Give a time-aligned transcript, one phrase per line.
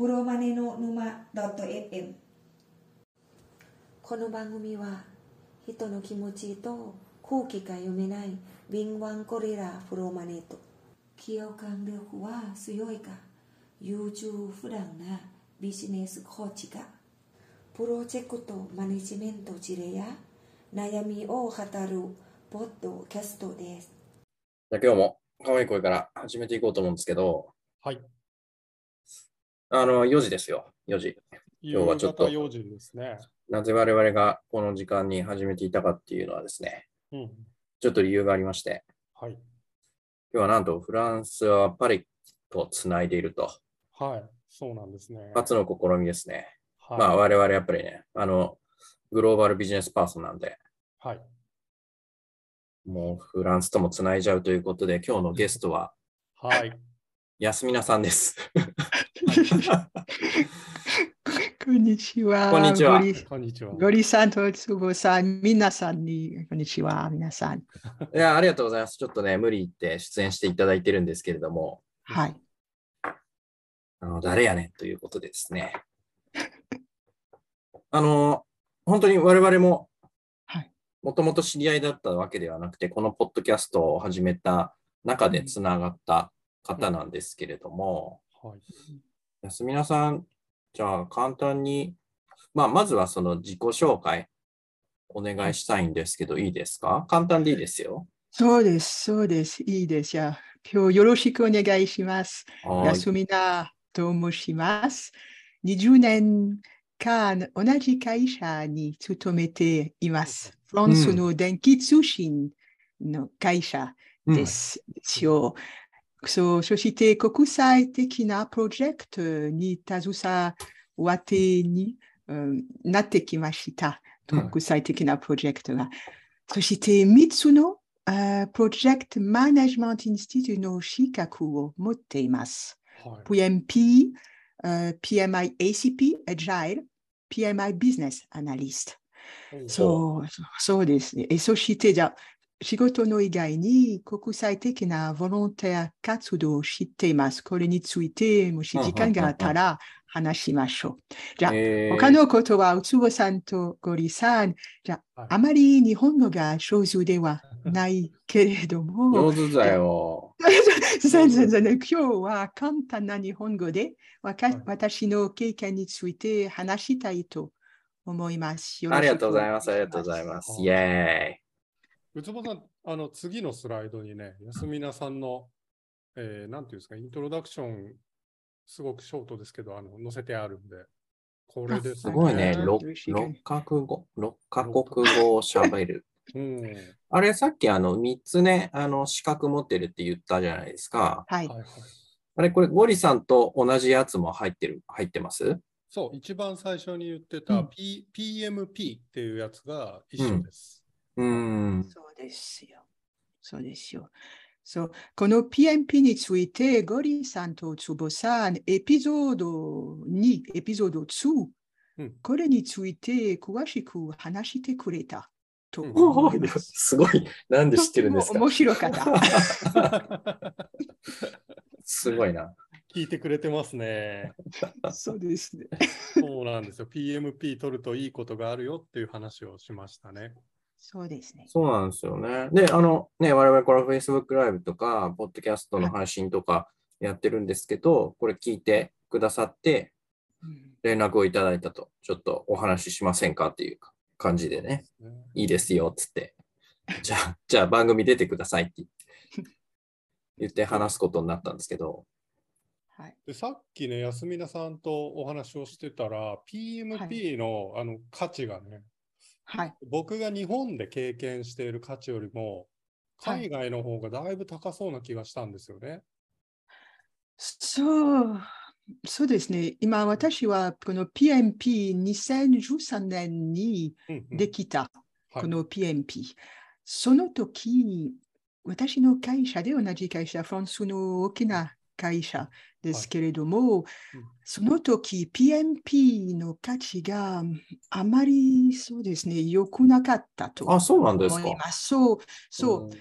[0.00, 2.14] プロマネの沼 .fm
[4.00, 5.04] この番組は
[5.66, 8.30] 人の気持ちと空気が読めない
[8.70, 10.58] 敏腕ゴリラプロマネと
[11.22, 13.10] 共感力は強いか？
[13.78, 15.20] 優柔不断な
[15.60, 16.80] ビジネスコーチが
[17.74, 20.06] プロジェクトマネジメント事例や？
[20.74, 22.16] 悩みを語る
[22.50, 23.92] ポッドキャストです。
[24.70, 27.48] じゃあ今日も可愛い声から始めていこうと思うんですけど、
[27.82, 28.00] はい。
[29.72, 31.16] あの、4時ですよ、4時。
[31.62, 33.18] 今日はちょっと夕方4時ですね。
[33.48, 37.30] なぜ我々がこの時間に始めていたかっていうのはですね、うん。
[37.78, 39.32] ちょっと理由がありまして、はい。
[39.32, 39.40] 今
[40.32, 42.04] 日はなんとフランスはパリ
[42.50, 43.48] とつないでいると、
[43.92, 44.30] はい。
[44.48, 45.30] そうなんですね。
[45.36, 46.48] 初の試みですね。
[46.80, 46.98] はい。
[46.98, 48.58] まあ我々やっぱりね、あの、
[49.12, 50.58] グローバルビジネスパーソンなんで、
[50.98, 51.20] はい。
[52.86, 55.92] もうフランスともつないじゃうということで、今日のゲストは
[56.34, 56.76] はい。
[57.38, 58.36] 安皆さんです。
[59.30, 59.36] こ
[61.70, 62.50] んにちは。
[62.50, 63.72] こんにちはゴリこんにちは。
[63.74, 67.60] ゴリさんとつぼさん、皆さんに、こんにちは、皆さん。
[67.60, 67.62] い
[68.12, 68.98] や、ありがとうございます。
[68.98, 72.36] ちょっとね、無理言って出演していただいてるんですけれども、はい。
[74.00, 75.74] あの誰やねんということでですね。
[77.92, 78.44] あの、
[78.84, 79.88] 本当に我々も
[80.46, 80.72] はい。
[81.02, 86.32] もともと知り合いだったわけではなくて、このポッドキャストを始めた中でつながった
[86.64, 88.60] 方なんですけれども、はい。
[89.42, 90.26] 安皆さん、
[90.74, 91.94] じゃあ簡単に、
[92.52, 94.28] まあ、まずはその自己紹介
[95.08, 97.06] お願いしたいんですけど、いいですか？
[97.08, 98.06] 簡単でいいですよ。
[98.30, 99.62] そうです、そうです。
[99.62, 100.10] いいです。
[100.10, 100.38] じゃあ
[100.70, 102.44] 今日よろしくお願いします。
[102.84, 105.10] 安みなと申します。
[105.64, 106.58] 20年
[106.98, 110.52] 間、同じ会社に勤めています。
[110.66, 112.50] フランスの電気通信
[113.00, 113.94] の会社
[114.26, 114.82] です
[115.22, 115.54] よ。
[116.24, 120.54] そうそして国際的なプロジェクトに携
[120.96, 121.96] わってに、
[122.28, 124.00] うんなってきました。
[124.32, 125.90] うん国際的なプロジェクトが。
[126.48, 132.78] そして3つのあープロジェクトマネジメントインスティテュの資格を持っています。
[133.04, 133.24] はい。
[133.24, 134.10] PMP、
[134.62, 136.82] あー PMI ACP、Agile、
[137.30, 138.96] PMI Business Analyst。
[139.66, 141.26] そうそうそうですね。
[141.30, 142.14] えそして、じゃあ
[142.62, 147.42] 仕事の以外に国際的なボランティア活動を知っています。
[147.42, 151.14] これについて、もし時間があったら話しましょう。
[151.38, 154.54] じゃあ、えー他のことは、うつぼさんとゴリさん、
[154.84, 160.34] じゃあ、はいあまり日本語が上手ではないけれども、上手だよ。
[161.00, 163.92] 全然全然今日は簡単な日本語で
[164.22, 167.52] わかはい私の経験について話したいと
[168.04, 168.80] 思います。
[168.90, 169.70] ありがとうございます。
[169.70, 170.60] ありがとうございます。
[170.60, 171.39] イェーイ。
[172.14, 175.48] うつぼさん、あの、次のスライドにね、安皆さんの、
[176.16, 177.94] えー、なんていうんですか、イントロダクション、
[178.66, 180.76] すごくショートですけど、あの、載せてあるんで、
[181.46, 182.54] これですすごいね。
[182.56, 186.06] あ六嬉しい六カ国語、六カ国語を喋る。
[186.34, 186.76] うん。
[187.10, 191.24] あれ、さっきあの、3つね、あの、資格持ってるって言ったじゃないですか。
[191.28, 191.66] はいはいはい。
[192.36, 195.60] あれ、これ、ゴリさんと同じやつも入ってる、入ってます？
[195.88, 200.78] そう、一番最初に言ってたうん P、PMP っていうやつが一緒です。
[200.78, 201.84] うーん。
[201.84, 202.82] そうですよ。
[203.40, 204.10] そうですよ。
[204.62, 211.46] そうこの PMP について、ゴリさんとつぼさん、エピソード2、エピソード2、
[211.98, 215.30] うんこれについて詳しく話してくれた
[215.70, 216.72] とうん思います。
[216.74, 217.26] すごい。
[217.48, 218.38] なんで知ってるんですか？
[218.38, 220.60] 面白かった。
[221.84, 222.54] すごいな。
[222.94, 224.32] 聞いてくれてますね。
[224.92, 225.66] そうですね。
[226.14, 226.86] そうなんですよ。
[226.86, 230.34] PMP 取るといいことがあるよっていう話をしましたね。
[230.80, 231.44] そうですね。
[231.46, 232.48] そうなんですよね。
[232.52, 236.68] で、あの、ね、我々これ Facebook ライブとか、ポッドキャストの配信とか
[236.98, 239.92] やってるんですけど、これ聞いてくださって、
[240.42, 243.78] うん連絡をいただいたと、ちょっとお話ししませんかっていう
[244.16, 244.84] 感じでね、
[245.34, 246.34] いいですよ、つって。
[247.02, 248.86] じゃあ、じゃあ番組出てくださいって
[250.38, 252.06] 言って話すことになったんですけど、
[252.88, 253.16] はい。
[253.26, 258.82] でさっきね、安皆さんとお話をしてたら、PMP の,、あの価値がね、
[259.50, 259.74] はい。
[259.90, 262.66] 僕が日本で経験している価値よりも、はい
[263.22, 266.00] 海外の方がだいぶ高そうな気がしたんですよね。
[267.36, 268.40] そう、
[269.06, 269.76] そうですね。
[269.80, 274.90] 今、私はこの PMP2013 年にうんうんできた、はい
[275.42, 276.34] この PMP。
[276.84, 278.12] その時、
[278.64, 282.48] 私の会社で同じ会社、フランスの大きな会社
[282.82, 283.84] ですけれども、
[284.44, 287.42] その時 PMP の価値が
[287.90, 291.70] あまりそうですね、良くなかったとあ、そうなんですか。
[291.72, 292.18] そう、
[292.48, 292.94] そう。
[292.96, 293.00] ん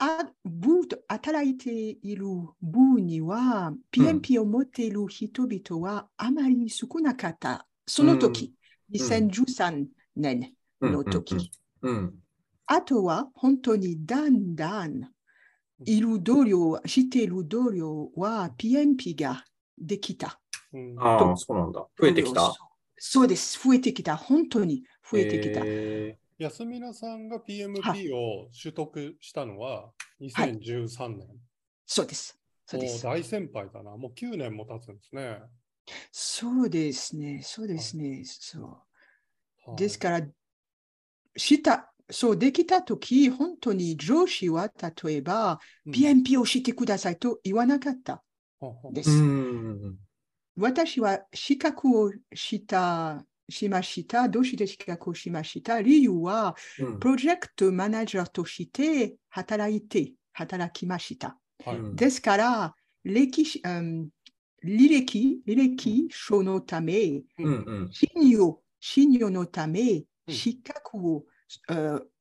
[0.00, 2.24] あ部と働いている
[2.62, 7.66] 部には、PMP を持っている人々はあまり少なかった。
[7.86, 8.54] その時、
[8.90, 11.50] 2013年の時。
[11.82, 11.96] うん。
[11.96, 12.14] うん
[12.70, 15.00] あとは本当にだんだん
[15.84, 19.44] いる同僚、している同僚は PMP が
[19.76, 20.40] できた。
[20.72, 21.86] うんああ、そうなんだ。
[21.98, 22.54] 増えてきた。
[22.96, 23.62] そうです。
[23.62, 24.16] 増えてきた。
[24.16, 25.62] 本当に増えてきた。
[25.64, 29.90] へ安 mina さんが PMP を取得したのは
[30.20, 31.26] 2013年。
[31.86, 32.38] そうです。
[32.66, 33.06] そうです。
[33.06, 33.96] お大先輩だな。
[33.96, 35.40] もう9年も経つんですね。
[36.12, 37.40] そうですね。
[37.42, 38.22] そうですね。
[38.24, 38.62] そう。
[39.70, 40.26] はいですから、
[41.36, 44.70] した、そうできたとき、本当に上司は
[45.04, 48.22] 例えば、うん PMP をしてくださいと言わなかった
[48.92, 49.10] です。
[49.10, 49.96] ん。
[50.56, 54.28] 私は資格をした、しました。
[54.28, 61.38] どうして資格をしました理由は、うんプロジェクトマネージャーとして働いて、働きました。
[61.64, 64.08] はいうんですから、歴史、うん
[64.64, 67.48] 履歴、履歴書のため、うんう
[67.84, 67.88] ん。
[67.92, 69.80] 信用、信用のため、
[70.26, 71.37] うん資格を、えー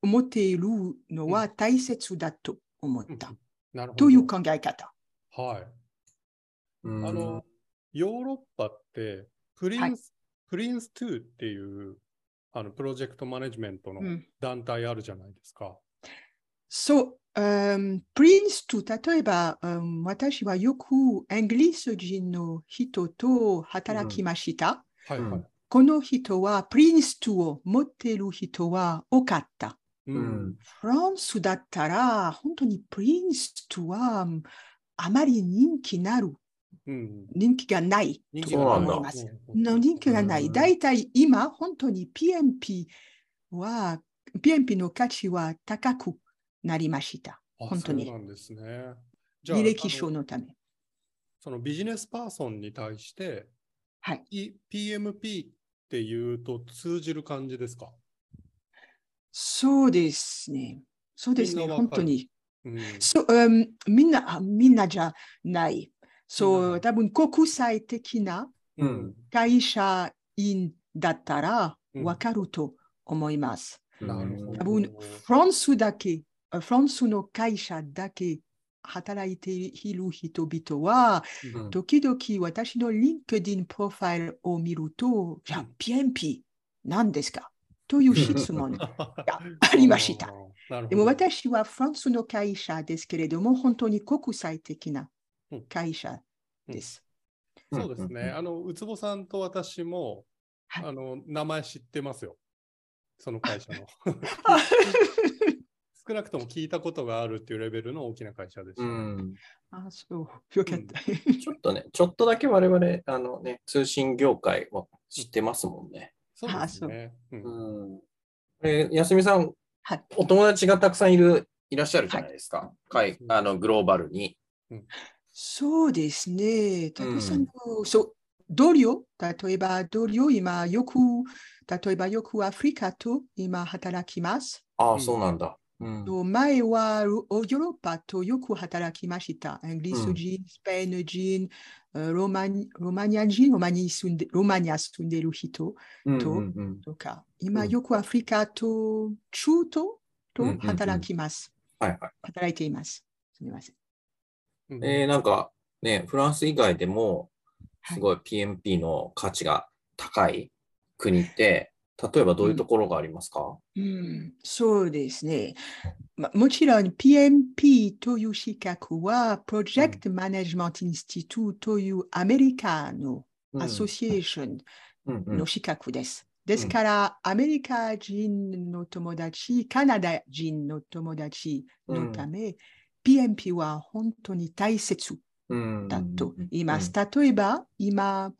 [0.02, 0.68] 持っている
[1.10, 3.34] のは大切だと思った、
[3.74, 4.06] なるほど。
[4.06, 4.94] という考え方。
[5.32, 5.68] はい。
[6.84, 7.44] うんあの、
[7.94, 9.96] ヨーロッパって、プリンス、はい
[10.50, 11.98] プリンス2っていう
[12.54, 15.78] あのプロジェクトマネジメントのうん団体あるじゃないですか。
[16.70, 18.82] そう、うんプリンスと
[19.12, 20.86] 例えば、うん私はよく
[21.30, 24.86] イギリス人の人と働きました。
[25.06, 25.44] はいはい。
[25.69, 29.78] この人はプリンス2を持っている人は多かった。
[30.08, 30.56] ううん。
[30.80, 34.44] フランスだったら、本当にプリンス2はうん
[34.96, 36.34] あまり人気なる、
[36.88, 37.28] うん。
[37.36, 39.28] 人気がないと思います。
[39.54, 40.46] 人気がない。
[40.46, 42.86] うん大体今、本当に PMP
[43.52, 44.02] は、
[44.40, 46.14] PMP の価値は高く
[46.64, 47.42] なりました。
[47.60, 48.94] あ本当にそうなんですね。
[49.44, 50.46] じゃあ履歴書のため。
[51.40, 53.48] そのビジネスパーソンに対して、
[54.00, 54.24] はい。
[54.31, 55.56] い PMP
[55.88, 57.89] っていうと通じる感じですか？
[59.31, 60.81] そうですね。
[61.16, 61.66] そうですね。
[61.66, 62.28] 本当に。
[62.66, 62.78] うん。
[63.00, 65.13] そう、うんみんな、あみんなじゃ
[65.45, 65.89] ない。
[66.28, 69.16] そう、多分国際的なうん。
[69.31, 72.74] 会社員だったらうんわかると
[73.06, 73.81] 思います。
[74.01, 74.94] なるほど多分
[75.24, 78.40] フランスだけ、あフランスの会社だけ
[78.88, 81.24] 働いている人々は、
[81.56, 86.39] うん時々私の LinkedIn プロファイルを見ると、じゃあうん PMP
[86.86, 87.51] 何ですか？
[87.88, 88.92] という質問が
[89.62, 90.30] ありました。
[90.89, 95.10] でも私はフランスの会社ですけれども、本当に国際的な
[95.69, 96.19] 会社
[96.68, 97.04] です。
[97.72, 98.31] そうですね。
[98.31, 100.25] あの、うつぼさんと私も、
[100.68, 102.38] はいあの、名前知ってますよ。
[103.18, 103.88] その会社の。
[106.07, 108.88] 少なくとも聞いたことがあるっていうレベルの大きな会社でしたね。
[108.88, 109.33] うん。
[109.71, 111.00] あ、そう、よかった。
[111.04, 116.13] ちょっとね、ちょっとだけ我々、あのね、通信業界は知ってますもんね。
[116.33, 117.13] そうですね。
[117.31, 118.00] うんうん。
[118.63, 119.51] えー、安見さん、
[119.83, 122.71] はいお友達がたくさんいる、いらっしゃるじゃないですか。
[122.89, 124.38] はい、あの、グローバルに。
[125.31, 126.92] そうですね。
[126.92, 128.13] たくさんの、そう、
[128.50, 130.98] 同僚、例えば同僚、今よく、
[131.69, 134.65] 例えばよくアフリカと今働きます。
[134.77, 135.57] ああ、うんそうなんだ。
[135.80, 136.06] うん。
[136.06, 139.60] と前はヨーロッパとよく働きました。
[139.64, 141.50] イギリス人、スペイン人、
[141.94, 149.88] ロマニロマニア人、ロマニ住んでロマニア住んでる人うんとうんうんとか、今うんよくアフリカと中東
[150.34, 151.54] と働きます。
[151.80, 152.00] はいはい。
[152.24, 153.06] 働いています。
[153.34, 153.76] すみません。
[154.69, 157.30] うんえー、なんかね、フランス以外でも、はい
[157.94, 160.52] すごい PMP の価値が高い
[160.98, 165.56] 国って、例えばどういうところがありますか、うん、そうですね。
[166.16, 173.63] まもちろん PMP という資格は、 Project Management Institute というアメリカのうん。
[173.63, 174.57] アソシエーション
[175.06, 175.23] うん。
[175.27, 175.37] うん。
[175.37, 176.27] の資格です。
[176.45, 182.56] ですから、アメリカ人の友達、カナダ人の友達のため、
[183.04, 185.18] PMP は本当に大切
[185.49, 185.87] うん。
[185.87, 186.92] だと言います。
[186.94, 188.33] 例えば、今、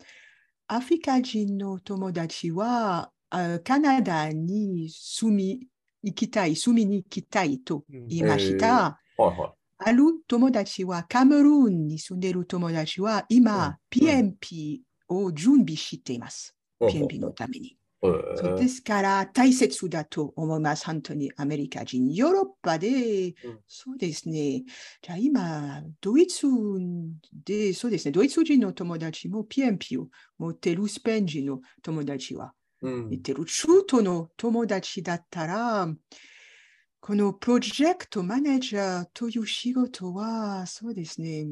[0.68, 5.68] アフリカ人の友達は、あカナダに住み
[6.04, 9.00] 行きたい、住みに行きたいとうん言いました。
[9.18, 9.52] はいはい。
[9.80, 16.56] ある友達は、カメルーンに住んでいる友達は、今、PMP を準備しています。
[16.82, 17.70] PMP のために。
[17.70, 20.86] へそうーですから、大切だと思います。
[20.86, 22.12] 本当にアメリカ人。
[22.14, 22.90] ヨーロッパで、
[23.44, 24.64] うんそうですね。
[25.02, 26.48] じゃあ今、ドイツ
[27.46, 28.12] で、そうですね。
[28.12, 30.08] ドイツ人の友達も PMP を
[30.38, 33.46] 持っているスペイン人の友達はうん持っている。
[33.46, 35.88] 中東の友達だったら、
[37.00, 41.46] このプロジェクトマネージャーという仕事は、そうですね。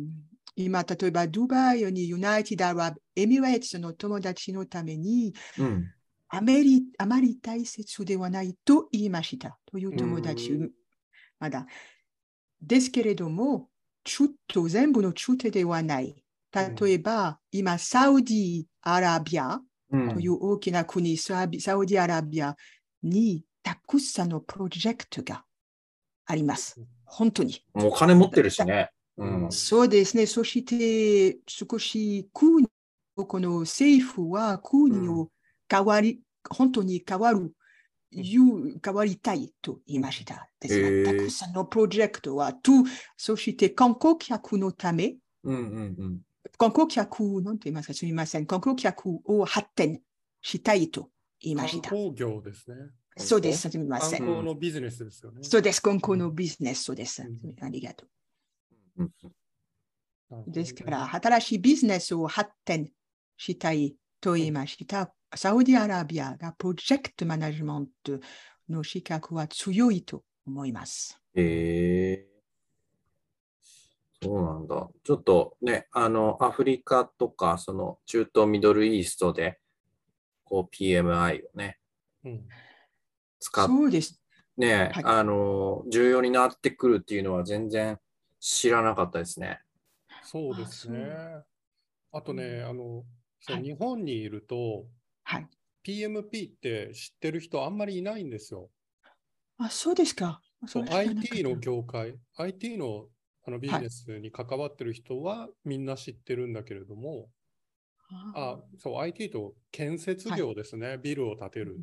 [0.56, 5.92] 今、例えば、ドバイにユナイティド・アラブ・エミレーツの友達のために、うん。
[6.28, 10.72] あまりあまり大切ではないと言いましたという友達、う
[11.40, 11.66] まだ。
[12.62, 13.70] ですけれども、
[14.04, 16.16] 中途全部の中途ではない。
[16.54, 19.62] 例えば、今、サウディアラビア
[19.92, 22.56] うんという大きな国、サビサウディアラビア
[23.04, 25.44] にたくさんのプロジェクトが
[26.26, 26.80] あります。
[27.06, 27.64] 本当に。
[27.74, 28.90] お金持ってるしね。
[29.18, 29.52] うん。
[29.52, 30.26] そうですね。
[30.26, 32.68] そして、少し国、
[33.16, 35.30] この政府は国を
[35.70, 37.54] 変わり、本当に変わる、
[38.12, 40.50] 変わりたいと言いました。
[40.60, 42.72] ですが、たくさんのプロジェクトは、と、
[43.18, 46.22] そして観光客のため、うんうんうん。
[46.58, 48.46] 観光客、なんて言いますか、すみません。
[48.46, 50.02] 観光客を発展
[50.42, 51.10] したいと
[51.42, 51.92] 言いま観した。
[51.92, 52.78] 光業ですね。
[53.18, 53.70] そうです。
[53.70, 54.20] すみま観せん。
[54.22, 55.42] 光のビジネスですよね。
[55.42, 55.82] そうです。
[55.82, 57.56] 観光のビジネス、そうですうん。
[57.62, 58.10] ありがとう。
[60.48, 62.92] ですから、新しいビジネスを発展
[63.38, 65.14] したいと言いました。
[65.36, 68.20] サウジアラビアがプロジェクトマネジメント
[68.70, 71.20] の資格は強いと思います。
[71.36, 71.42] へ
[72.14, 72.35] え。
[74.22, 74.90] そうなんだ。
[75.04, 79.60] ちょっとね、あの、アフリカとか、その中東ミドルイーストで、
[80.44, 81.80] こう PMI をね、
[82.24, 82.48] うん
[83.40, 84.22] 使っそうです。
[84.58, 88.00] ね、はいあの、重要になってくるっていうのは全然
[88.40, 89.60] 知らなかったですね。
[90.24, 91.16] そうですね。
[92.12, 93.04] あとね、あの、
[93.42, 94.86] そうはい日本にいると、
[95.24, 95.48] はい。
[95.84, 98.70] PMP って知ってる人あんまりいないんですよ。
[99.58, 100.42] あ、そうですか。
[100.90, 103.06] IT の業界、IT の
[103.48, 107.30] あのビジネスに関わってる人はみんな知ってるんだけれども、
[108.34, 111.80] あそう IT と建設業ですね、ビルを建てる。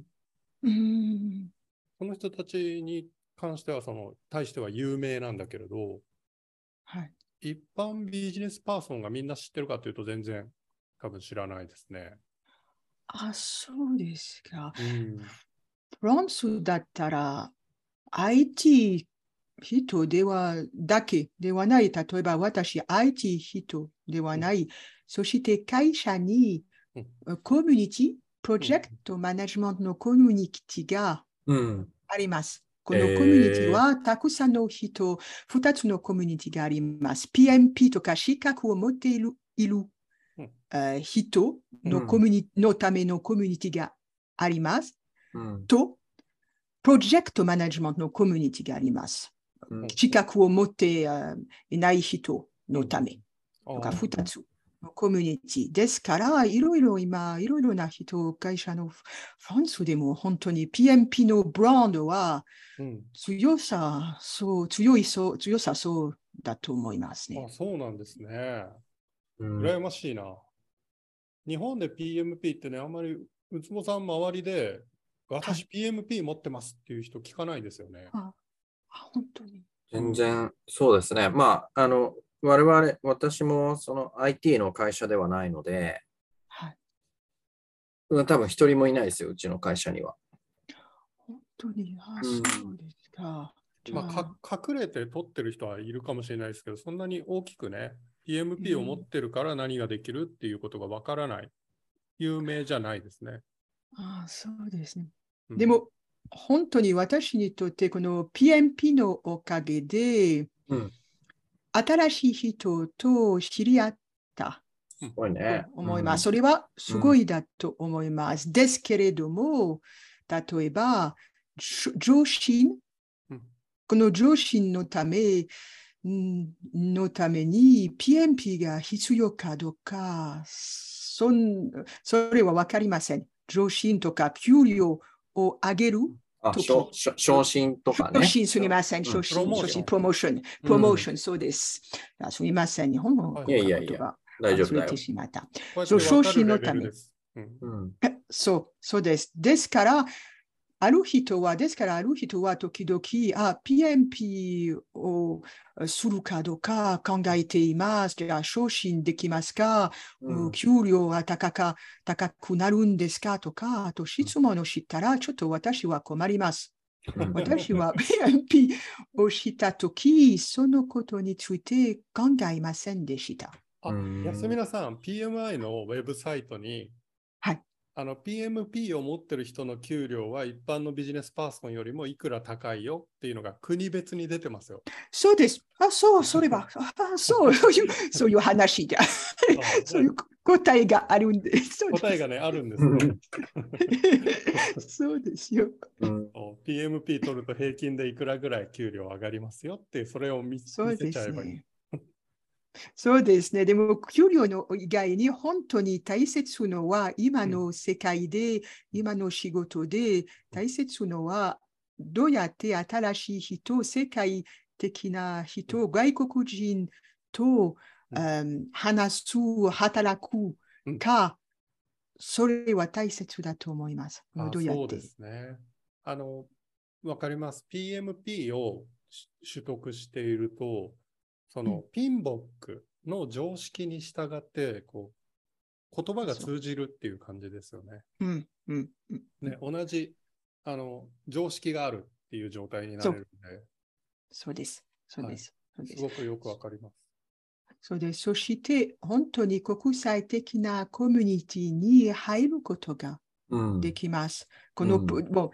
[0.62, 1.49] うーん。
[1.99, 6.00] この人たちに関しては、その、対しては有名なんだけれど、
[6.85, 7.12] はい。
[7.40, 10.49] 一般ビジネスパーソンがみんな知ってるかというと全然
[11.00, 12.12] 多分知らないですね。
[13.09, 14.73] あ、そうですか。
[14.78, 15.19] うん。
[16.00, 17.52] フランスだったら
[18.11, 19.07] IT
[19.62, 21.90] 人ではだけではない。
[21.90, 24.69] 例えば私 IT 人ではない。
[25.07, 26.64] そして会社に
[27.26, 31.88] うんコミュニティ、プロジェクトマネジメントのコミュニティがうん。
[32.09, 32.64] あります。
[32.85, 37.28] このコえーミュニティはたくさんの人、二つのコミュニティがあります。
[37.33, 39.76] PMP とか資格を持っているいる、
[40.38, 43.92] うんえー人うんのコミュニ、のためのコミュニティが
[44.37, 44.99] あります。
[45.35, 45.66] うん。
[45.66, 45.97] と、
[46.83, 49.33] プロジェクトマネジメントのコミュニティがあります。
[49.71, 51.35] うん資格を持ってあ
[51.71, 53.19] いない人のため
[53.66, 54.40] あとか、ー二つ
[54.83, 59.02] のコミュニティですから、いろいろ今、いろいろな人、会社のフ
[59.50, 62.45] ランスでも本当に PMP のブランドは
[62.78, 63.02] うん。
[63.14, 67.49] 強さ、そう、強いそう、強さそうだと思いますねあ、。
[67.49, 68.64] そうなんですね。
[69.38, 70.25] うん羨ましいな。
[71.47, 74.81] 日本で PMP ってね、あんまり、うつぼさん周りで、
[75.28, 78.09] 私 PMP 持ってますっていう人聞かないですよね。
[78.12, 78.33] あ、
[78.92, 79.64] 本当に。
[79.90, 81.28] 全然、そうですね。
[81.28, 86.02] まあ、あの、我々、私もその IT の会社ではないので、
[86.49, 86.76] はい。
[88.11, 90.16] うん多分一人もいないですよ、うちの会社には。
[91.16, 91.96] 本当に？
[92.00, 93.54] あ、うんそうですか。
[93.92, 97.96] まあ、か隠れて取ってる人はいるかもしれないですけど、そんなに大きくね、
[98.28, 101.50] PMP を持ってるから何ができるっていうことがわからない。
[102.18, 103.40] 有名じゃないですね。
[103.96, 105.06] あ、そうですね。
[105.50, 105.88] うんで、も、
[106.30, 110.92] 本当に私にとって、この PMP のおかげで、うん
[111.72, 113.96] 新しい人と知り合っ
[114.34, 114.62] た
[115.00, 115.10] と。
[115.74, 116.20] 思います。
[116.20, 118.52] うそれはすごいだと思います。
[118.52, 119.80] ですけれども、
[120.28, 121.16] 例えば、
[121.96, 122.76] 上心
[123.30, 123.42] うん、
[123.88, 125.46] この上心のため、
[126.06, 131.70] んのために PMP が必要かどうか、そん
[132.02, 133.26] それは分かりません。
[133.48, 135.00] 上心とか給料
[135.34, 136.00] を上げる
[137.16, 138.20] 昇進とかね。
[138.20, 139.00] 昇進すみません。
[139.00, 139.04] うん。
[139.04, 141.82] 昇進、昇進、プロモーション、プロモーション、そうです。
[142.18, 142.92] あすみません。
[142.92, 143.78] 日本語はいいやいや。
[143.78, 144.96] いや言葉大丈夫だよ。
[145.86, 146.90] そう昇進のため
[148.28, 149.30] そう、そうです。
[149.36, 150.06] ですから、
[150.84, 153.00] ある人は、ですから、ある人は時々、
[153.36, 155.40] あ、PMP を
[155.86, 158.16] するかどうか考えています。
[158.18, 163.38] じゃあ、昇進できますか、うん給料は高か高くなるんですか？
[163.38, 166.74] とか、あと質問を知ったら、ちょっと私は困ります。
[167.14, 168.74] うん私は PMP
[169.22, 172.22] をしたとき、そのことについて考
[172.52, 173.52] えませんでした。
[173.82, 176.90] あうん、安村さん、PMI のウェブサイトに、
[177.40, 177.62] はい
[177.94, 184.82] あの PMP を持ってる人の給料は一般のビジネスパーソンよりもいくら高いよっていうのが国別に出てますよ。
[185.11, 185.62] そうです。
[185.78, 189.00] あ、そう、 それは、あそう、 そういう、そういう話じゃ。
[189.84, 191.54] そういう答えがあるんで。
[191.58, 193.16] す答えがね、あるんですね。
[194.78, 195.68] そうですよ。
[196.64, 201.61] PMP 取ると平均でいくらぐらい給料上がりますよって、それを見せちゃえばいい。
[202.74, 202.92] ね。
[202.94, 203.64] そうですね。
[203.64, 208.62] でも、給料の以外に本当に大切なのは、今の世界で、
[208.92, 211.58] 今の仕事で大切なのは、
[211.98, 214.44] どうやって新しい人、世界
[214.78, 216.88] 的な人、外国人
[217.30, 217.76] と、
[218.14, 220.54] うん話す、働く
[220.98, 221.38] か、
[222.18, 224.22] それは大切だと思います。
[224.36, 224.80] あどうやって？
[224.80, 225.00] そうで。
[225.00, 225.58] すね。
[226.04, 226.44] あの、
[227.02, 227.66] わかります。
[227.72, 230.92] PMP をし取得していると、
[231.52, 235.12] その、ピンボックの常識に従って、こ
[235.94, 238.02] う、言葉が通じるっていう感じですよね。
[238.21, 239.23] うん、うん、うん。
[239.42, 240.14] ね、同じ、
[240.64, 243.28] あの、常識があるっていう状態になれるんで、
[244.30, 244.82] そうです。
[245.09, 245.54] そうです。
[245.76, 246.94] そうですすごくよくわかります。
[247.82, 248.23] そうです。
[248.23, 254.49] そして、本当に国際的なコミュニティに入ることがうんできます。
[254.73, 255.50] この、うんもう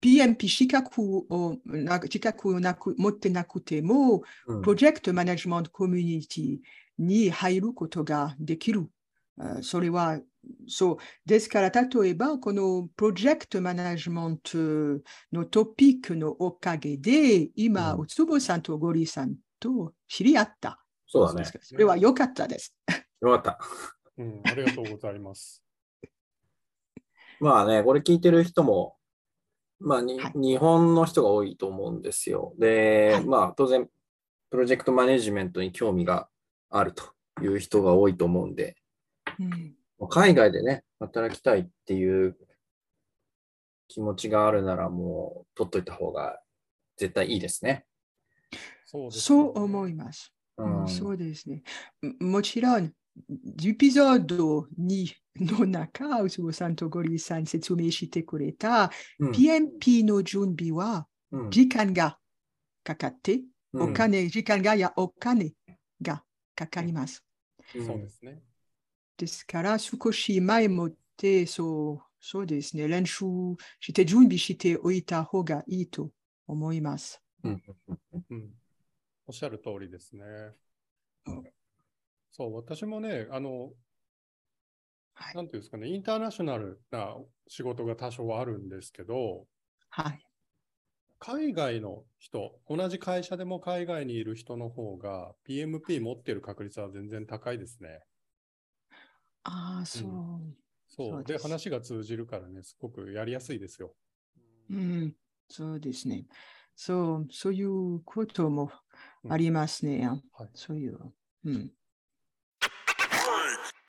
[0.00, 6.58] PMP 資格をな資格をなく持ってなくても、うんプロジェクトマネジメントコミュニティ
[6.98, 8.88] に入ることができる。
[9.40, 10.20] あそれは、
[10.66, 10.96] そう。
[11.24, 14.58] ですから、例えば、このプロジェクトマネジメント
[15.32, 20.82] のトピックのおかげで、今、うんおつぼさんとゴリさんと知り合った。
[21.06, 21.44] そうだね。
[21.62, 22.74] それは良かったです。
[23.20, 23.58] よかった。
[24.18, 25.62] うん、ありがとうございます。
[27.40, 28.96] まあね、これ聞いてる人も、
[29.80, 32.54] まあに、はい日本の人が多いと思うんですよ。
[32.58, 33.88] で、はいまあ当然、
[34.50, 36.28] プロジェクトマネジメントに興味が
[36.70, 37.04] あると
[37.42, 38.76] いう人が多いと思うんで、
[39.38, 39.74] うん
[40.10, 42.36] 海外でね、働きたいっていう
[43.88, 46.40] 気持ちがあるなら、もう取っといた方が
[46.96, 47.84] 絶対いいですね。
[48.86, 50.32] そうですそう思います。
[50.56, 51.62] うんうんそうですね。
[52.20, 62.18] ももちろん、エピソード2の中、うつぼさんとゴリさん説明してくれた、うん PMP の準備はうん時間が
[62.84, 63.40] かかって、
[63.72, 65.52] うんお金、時間がやお金
[66.02, 66.22] が
[66.54, 67.22] かかります。
[67.74, 68.40] うんそうですね。
[69.16, 73.24] ですから、少し前もって、そう、そうですね、練習
[73.80, 76.10] して準備しておいた方がいいと
[76.46, 77.20] 思います。
[77.44, 77.62] うん
[78.30, 78.50] うん。
[79.26, 80.24] おっしゃる通りですね
[81.26, 81.44] うん。
[82.30, 83.72] そう、私もね、あの、
[85.18, 87.16] はいなんていうんですかね、インターナショナルな
[87.48, 89.46] 仕事が多少あるんですけど、
[89.90, 90.24] はい。
[91.20, 98.00] 海外の人、同じ会社でも海外にいる人の方が PMP 持ってる確率は全然高いですね。
[99.44, 100.56] ああ、そう。
[100.88, 101.06] そう。
[101.08, 103.94] でそうです話が通じるからね、すごくやりやすいですよ。
[104.70, 105.16] うん、
[105.48, 106.26] そうですね。
[106.74, 108.70] そう、そういうことも
[109.28, 110.08] ありますね。
[110.32, 110.98] はいそういう。
[111.44, 111.72] うん、